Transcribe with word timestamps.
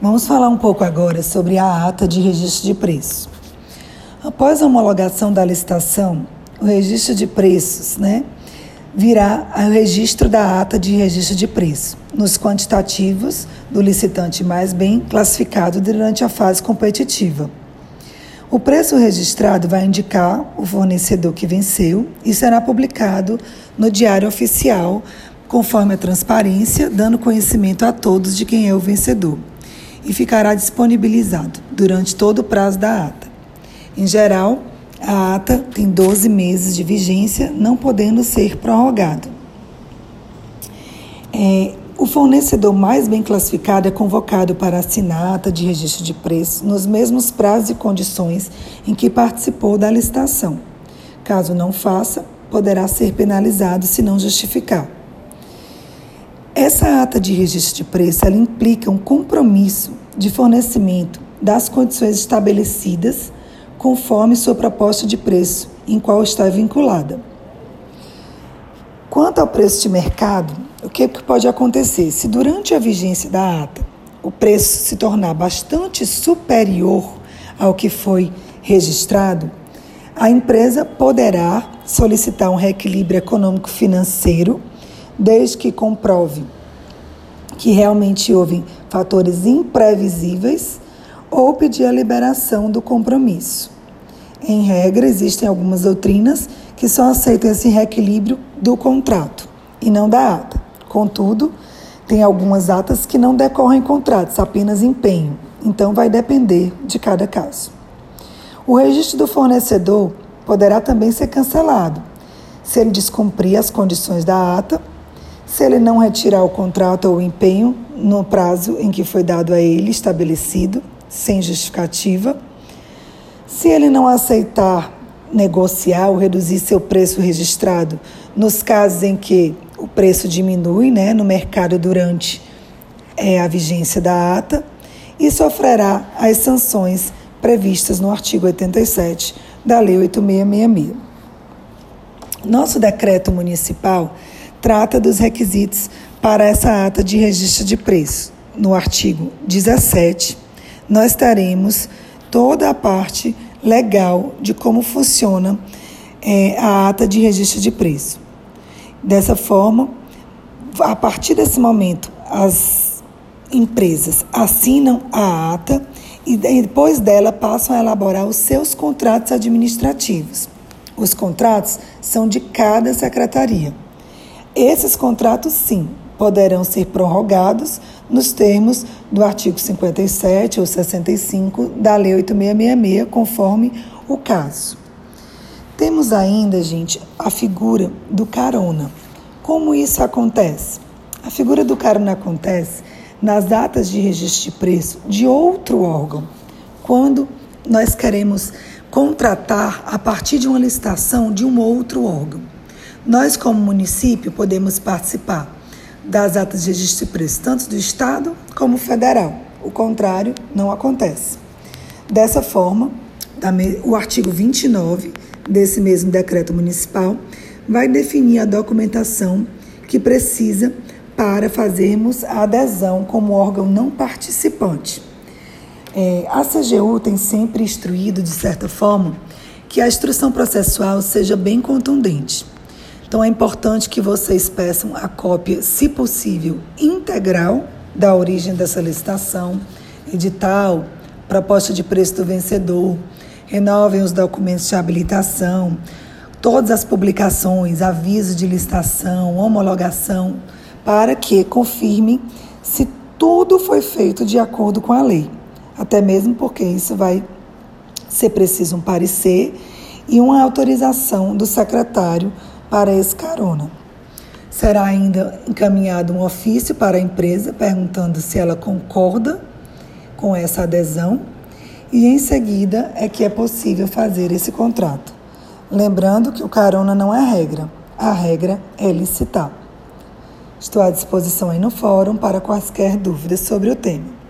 Vamos 0.00 0.26
falar 0.26 0.50
um 0.50 0.58
pouco 0.58 0.84
agora 0.84 1.22
sobre 1.22 1.56
a 1.56 1.86
ata 1.86 2.06
de 2.06 2.20
registro 2.20 2.66
de 2.66 2.74
preço. 2.74 3.30
Após 4.22 4.60
a 4.60 4.66
homologação 4.66 5.32
da 5.32 5.42
licitação, 5.42 6.26
o 6.60 6.66
registro 6.66 7.14
de 7.14 7.26
preços, 7.26 7.96
né, 7.96 8.22
virá 8.94 9.50
o 9.56 9.70
registro 9.70 10.28
da 10.28 10.60
ata 10.60 10.78
de 10.78 10.94
registro 10.94 11.34
de 11.34 11.46
preço, 11.46 11.96
nos 12.12 12.36
quantitativos 12.36 13.48
do 13.70 13.80
licitante 13.80 14.44
mais 14.44 14.74
bem 14.74 15.00
classificado 15.00 15.80
durante 15.80 16.22
a 16.22 16.28
fase 16.28 16.62
competitiva. 16.62 17.50
O 18.50 18.60
preço 18.60 18.98
registrado 18.98 19.66
vai 19.66 19.86
indicar 19.86 20.44
o 20.58 20.66
fornecedor 20.66 21.32
que 21.32 21.46
venceu 21.46 22.06
e 22.22 22.34
será 22.34 22.60
publicado 22.60 23.40
no 23.78 23.90
Diário 23.90 24.28
Oficial, 24.28 25.02
conforme 25.48 25.94
a 25.94 25.98
transparência, 25.98 26.90
dando 26.90 27.18
conhecimento 27.18 27.82
a 27.86 27.92
todos 27.92 28.36
de 28.36 28.44
quem 28.44 28.68
é 28.68 28.74
o 28.74 28.78
vencedor 28.78 29.38
e 30.06 30.12
ficará 30.12 30.54
disponibilizado 30.54 31.60
durante 31.70 32.14
todo 32.14 32.38
o 32.38 32.44
prazo 32.44 32.78
da 32.78 33.06
ata. 33.06 33.26
Em 33.96 34.06
geral, 34.06 34.62
a 35.00 35.34
ata 35.34 35.58
tem 35.58 35.90
12 35.90 36.28
meses 36.28 36.76
de 36.76 36.84
vigência, 36.84 37.52
não 37.54 37.76
podendo 37.76 38.22
ser 38.22 38.56
prorrogado. 38.56 39.28
É, 41.32 41.74
o 41.98 42.06
fornecedor 42.06 42.72
mais 42.72 43.08
bem 43.08 43.22
classificado 43.22 43.88
é 43.88 43.90
convocado 43.90 44.54
para 44.54 44.78
assinar 44.78 45.34
ata 45.34 45.50
de 45.50 45.66
registro 45.66 46.04
de 46.04 46.14
preço 46.14 46.64
nos 46.64 46.86
mesmos 46.86 47.30
prazos 47.30 47.70
e 47.70 47.74
condições 47.74 48.50
em 48.86 48.94
que 48.94 49.10
participou 49.10 49.76
da 49.76 49.90
licitação. 49.90 50.60
Caso 51.24 51.54
não 51.54 51.72
faça, 51.72 52.24
poderá 52.50 52.86
ser 52.86 53.12
penalizado 53.12 53.86
se 53.86 54.02
não 54.02 54.18
justificar. 54.18 54.95
Essa 56.58 57.02
ata 57.02 57.20
de 57.20 57.34
registro 57.34 57.74
de 57.76 57.84
preço 57.84 58.24
ela 58.24 58.34
implica 58.34 58.90
um 58.90 58.96
compromisso 58.96 59.92
de 60.16 60.30
fornecimento 60.30 61.20
das 61.40 61.68
condições 61.68 62.16
estabelecidas 62.16 63.30
conforme 63.76 64.34
sua 64.34 64.54
proposta 64.54 65.06
de 65.06 65.18
preço, 65.18 65.68
em 65.86 66.00
qual 66.00 66.22
está 66.22 66.48
vinculada. 66.48 67.20
Quanto 69.10 69.38
ao 69.38 69.46
preço 69.46 69.82
de 69.82 69.90
mercado, 69.90 70.56
o 70.82 70.88
que 70.88 71.06
pode 71.06 71.46
acontecer? 71.46 72.10
Se 72.10 72.26
durante 72.26 72.72
a 72.72 72.78
vigência 72.78 73.28
da 73.28 73.64
ata 73.64 73.86
o 74.22 74.30
preço 74.30 74.78
se 74.78 74.96
tornar 74.96 75.34
bastante 75.34 76.06
superior 76.06 77.18
ao 77.58 77.74
que 77.74 77.90
foi 77.90 78.32
registrado, 78.62 79.50
a 80.16 80.30
empresa 80.30 80.86
poderá 80.86 81.68
solicitar 81.84 82.48
um 82.48 82.56
reequilíbrio 82.56 83.18
econômico-financeiro 83.18 84.58
desde 85.18 85.56
que 85.56 85.72
comprove 85.72 86.44
que 87.56 87.70
realmente 87.70 88.34
houve 88.34 88.64
fatores 88.88 89.46
imprevisíveis 89.46 90.80
ou 91.30 91.54
pedir 91.54 91.86
a 91.86 91.92
liberação 91.92 92.70
do 92.70 92.80
compromisso. 92.80 93.70
Em 94.42 94.62
regra, 94.62 95.06
existem 95.06 95.48
algumas 95.48 95.82
doutrinas 95.82 96.48
que 96.76 96.88
só 96.88 97.10
aceitam 97.10 97.50
esse 97.50 97.68
reequilíbrio 97.68 98.38
do 98.60 98.76
contrato 98.76 99.48
e 99.80 99.90
não 99.90 100.08
da 100.08 100.34
ata. 100.34 100.60
Contudo, 100.88 101.52
tem 102.06 102.22
algumas 102.22 102.70
atas 102.70 103.06
que 103.06 103.18
não 103.18 103.34
decorrem 103.34 103.82
contratos, 103.82 104.38
apenas 104.38 104.82
empenho. 104.82 105.36
Então, 105.64 105.92
vai 105.92 106.08
depender 106.08 106.72
de 106.84 106.98
cada 106.98 107.26
caso. 107.26 107.72
O 108.66 108.76
registro 108.76 109.18
do 109.18 109.26
fornecedor 109.26 110.12
poderá 110.44 110.80
também 110.80 111.10
ser 111.10 111.26
cancelado 111.26 112.02
se 112.62 112.80
ele 112.80 112.90
descumprir 112.90 113.58
as 113.58 113.70
condições 113.70 114.24
da 114.24 114.58
ata 114.58 114.80
se 115.46 115.64
ele 115.64 115.78
não 115.78 115.98
retirar 115.98 116.42
o 116.42 116.48
contrato 116.48 117.06
ou 117.06 117.16
o 117.16 117.20
empenho 117.20 117.74
no 117.96 118.24
prazo 118.24 118.76
em 118.80 118.90
que 118.90 119.04
foi 119.04 119.22
dado 119.22 119.54
a 119.54 119.60
ele 119.60 119.90
estabelecido, 119.90 120.82
sem 121.08 121.40
justificativa, 121.40 122.36
se 123.46 123.68
ele 123.68 123.88
não 123.88 124.08
aceitar 124.08 124.92
negociar 125.32 126.08
ou 126.08 126.16
reduzir 126.16 126.58
seu 126.58 126.80
preço 126.80 127.20
registrado 127.20 127.98
nos 128.34 128.62
casos 128.62 129.02
em 129.02 129.16
que 129.16 129.54
o 129.78 129.86
preço 129.86 130.28
diminui 130.28 130.90
né, 130.90 131.14
no 131.14 131.24
mercado 131.24 131.78
durante 131.78 132.42
é, 133.16 133.40
a 133.40 133.48
vigência 133.48 134.00
da 134.00 134.36
ata 134.36 134.64
e 135.18 135.30
sofrerá 135.30 136.04
as 136.18 136.38
sanções 136.38 137.12
previstas 137.40 138.00
no 138.00 138.10
artigo 138.10 138.46
87 138.46 139.34
da 139.64 139.80
Lei 139.80 139.96
8666. 139.98 141.06
Nosso 142.44 142.78
decreto 142.78 143.32
municipal 143.32 144.14
trata 144.60 145.00
dos 145.00 145.18
requisitos 145.18 145.90
para 146.20 146.44
essa 146.44 146.86
ata 146.86 147.02
de 147.02 147.16
registro 147.16 147.64
de 147.64 147.76
preço. 147.76 148.32
No 148.56 148.74
artigo 148.74 149.30
17, 149.46 150.36
nós 150.88 151.14
teremos 151.14 151.88
toda 152.30 152.70
a 152.70 152.74
parte 152.74 153.36
legal 153.62 154.34
de 154.40 154.54
como 154.54 154.82
funciona 154.82 155.58
é, 156.22 156.58
a 156.58 156.88
ata 156.88 157.06
de 157.06 157.20
registro 157.20 157.60
de 157.60 157.70
preço. 157.70 158.18
Dessa 159.02 159.36
forma, 159.36 159.88
a 160.80 160.96
partir 160.96 161.34
desse 161.34 161.60
momento, 161.60 162.10
as 162.30 163.02
empresas 163.52 164.24
assinam 164.32 165.02
a 165.12 165.54
ata 165.54 165.86
e 166.26 166.36
depois 166.36 166.98
dela 166.98 167.32
passam 167.32 167.76
a 167.76 167.78
elaborar 167.78 168.26
os 168.26 168.36
seus 168.36 168.74
contratos 168.74 169.30
administrativos. 169.30 170.48
Os 170.96 171.14
contratos 171.14 171.78
são 172.00 172.26
de 172.26 172.40
cada 172.40 172.92
secretaria. 172.92 173.72
Esses 174.56 174.96
contratos, 174.96 175.52
sim, 175.52 175.86
poderão 176.16 176.64
ser 176.64 176.86
prorrogados 176.86 177.78
nos 178.08 178.32
termos 178.32 178.86
do 179.12 179.22
artigo 179.22 179.60
57 179.60 180.60
ou 180.60 180.64
65 180.64 181.66
da 181.76 181.94
Lei 181.96 182.14
8666, 182.14 183.06
conforme 183.10 183.70
o 184.08 184.16
caso. 184.16 184.78
Temos 185.76 186.10
ainda, 186.10 186.62
gente, 186.62 186.98
a 187.18 187.28
figura 187.28 187.92
do 188.10 188.24
carona. 188.24 188.90
Como 189.42 189.74
isso 189.74 190.02
acontece? 190.02 190.80
A 191.22 191.28
figura 191.28 191.62
do 191.62 191.76
carona 191.76 192.12
acontece 192.12 192.82
nas 193.20 193.44
datas 193.44 193.90
de 193.90 194.00
registro 194.00 194.50
de 194.50 194.58
preço 194.58 195.00
de 195.06 195.26
outro 195.26 195.82
órgão, 195.82 196.26
quando 196.82 197.28
nós 197.68 197.94
queremos 197.94 198.54
contratar 198.90 199.82
a 199.86 199.98
partir 199.98 200.38
de 200.38 200.48
uma 200.48 200.58
licitação 200.58 201.30
de 201.30 201.44
um 201.44 201.60
outro 201.60 202.06
órgão. 202.06 202.55
Nós, 203.06 203.36
como 203.36 203.60
município, 203.60 204.32
podemos 204.32 204.80
participar 204.80 205.56
das 206.04 206.36
atas 206.36 206.64
de 206.64 206.72
registro 206.72 207.06
de 207.06 207.12
preço, 207.12 207.40
tanto 207.40 207.68
do 207.68 207.76
Estado 207.76 208.34
como 208.56 208.76
federal. 208.76 209.32
O 209.62 209.70
contrário 209.70 210.34
não 210.52 210.72
acontece. 210.72 211.38
Dessa 212.12 212.42
forma, 212.42 212.90
o 213.84 213.94
artigo 213.94 214.32
29 214.32 215.12
desse 215.48 215.80
mesmo 215.80 216.10
decreto 216.10 216.52
municipal 216.52 217.16
vai 217.68 217.86
definir 217.86 218.40
a 218.40 218.44
documentação 218.44 219.46
que 219.86 220.00
precisa 220.00 220.72
para 221.16 221.48
fazermos 221.48 222.24
a 222.24 222.42
adesão 222.42 223.04
como 223.04 223.34
órgão 223.34 223.66
não 223.66 223.88
participante. 223.88 225.00
É, 225.94 226.26
a 226.28 226.44
CGU 226.44 226.98
tem 226.98 227.16
sempre 227.16 227.62
instruído, 227.62 228.20
de 228.20 228.30
certa 228.30 228.68
forma, 228.68 229.16
que 229.68 229.80
a 229.80 229.86
instrução 229.86 230.32
processual 230.32 231.00
seja 231.00 231.36
bem 231.36 231.60
contundente. 231.60 232.55
Então 233.06 233.22
é 233.22 233.28
importante 233.28 233.88
que 233.88 234.00
vocês 234.00 234.48
peçam 234.48 234.96
a 234.96 235.06
cópia, 235.06 235.62
se 235.62 235.88
possível, 235.88 236.58
integral 236.76 237.64
da 237.94 238.14
origem 238.14 238.54
dessa 238.54 238.80
licitação, 238.80 239.60
edital, 240.12 240.84
proposta 241.28 241.72
de 241.72 241.84
preço 241.84 242.16
do 242.16 242.24
vencedor, 242.24 242.98
renovem 243.46 244.02
os 244.02 244.10
documentos 244.10 244.68
de 244.68 244.74
habilitação, 244.74 245.78
todas 246.42 246.72
as 246.72 246.84
publicações, 246.84 247.80
aviso 247.80 248.34
de 248.34 248.44
licitação, 248.44 249.36
homologação, 249.36 250.36
para 250.84 251.14
que 251.14 251.44
confirmem 251.44 252.20
se 252.60 252.88
tudo 253.16 253.60
foi 253.60 253.82
feito 253.82 254.24
de 254.24 254.36
acordo 254.36 254.80
com 254.80 254.92
a 254.92 255.02
lei. 255.02 255.30
Até 255.78 256.02
mesmo 256.02 256.34
porque 256.34 256.64
isso 256.64 256.96
vai 256.96 257.22
ser 258.08 258.30
preciso 258.30 258.76
um 258.76 258.80
parecer 258.80 259.54
e 260.08 260.20
uma 260.20 260.42
autorização 260.42 261.36
do 261.36 261.46
secretário 261.46 262.32
para 262.70 262.92
esse 262.92 263.14
carona. 263.14 263.70
Será 264.50 264.84
ainda 264.84 265.38
encaminhado 265.46 266.12
um 266.12 266.22
ofício 266.22 266.74
para 266.74 266.96
a 266.96 267.00
empresa 267.00 267.52
perguntando 267.52 268.20
se 268.20 268.38
ela 268.38 268.56
concorda 268.56 269.40
com 270.16 270.34
essa 270.34 270.62
adesão 270.62 271.20
e 271.92 272.06
em 272.06 272.18
seguida 272.18 272.90
é 272.94 273.08
que 273.08 273.24
é 273.24 273.28
possível 273.28 273.86
fazer 273.86 274.32
esse 274.32 274.50
contrato. 274.50 275.14
Lembrando 275.70 276.32
que 276.32 276.42
o 276.42 276.48
carona 276.48 276.94
não 276.94 277.14
é 277.14 277.20
regra, 277.20 277.70
a 277.98 278.12
regra 278.12 278.60
é 278.78 278.90
licitar. 278.90 279.50
Estou 280.58 280.80
à 280.80 280.90
disposição 280.90 281.50
aí 281.50 281.58
no 281.58 281.70
fórum 281.70 282.16
para 282.16 282.40
quaisquer 282.40 282.96
dúvidas 282.96 283.40
sobre 283.40 283.70
o 283.70 283.76
tema. 283.76 284.25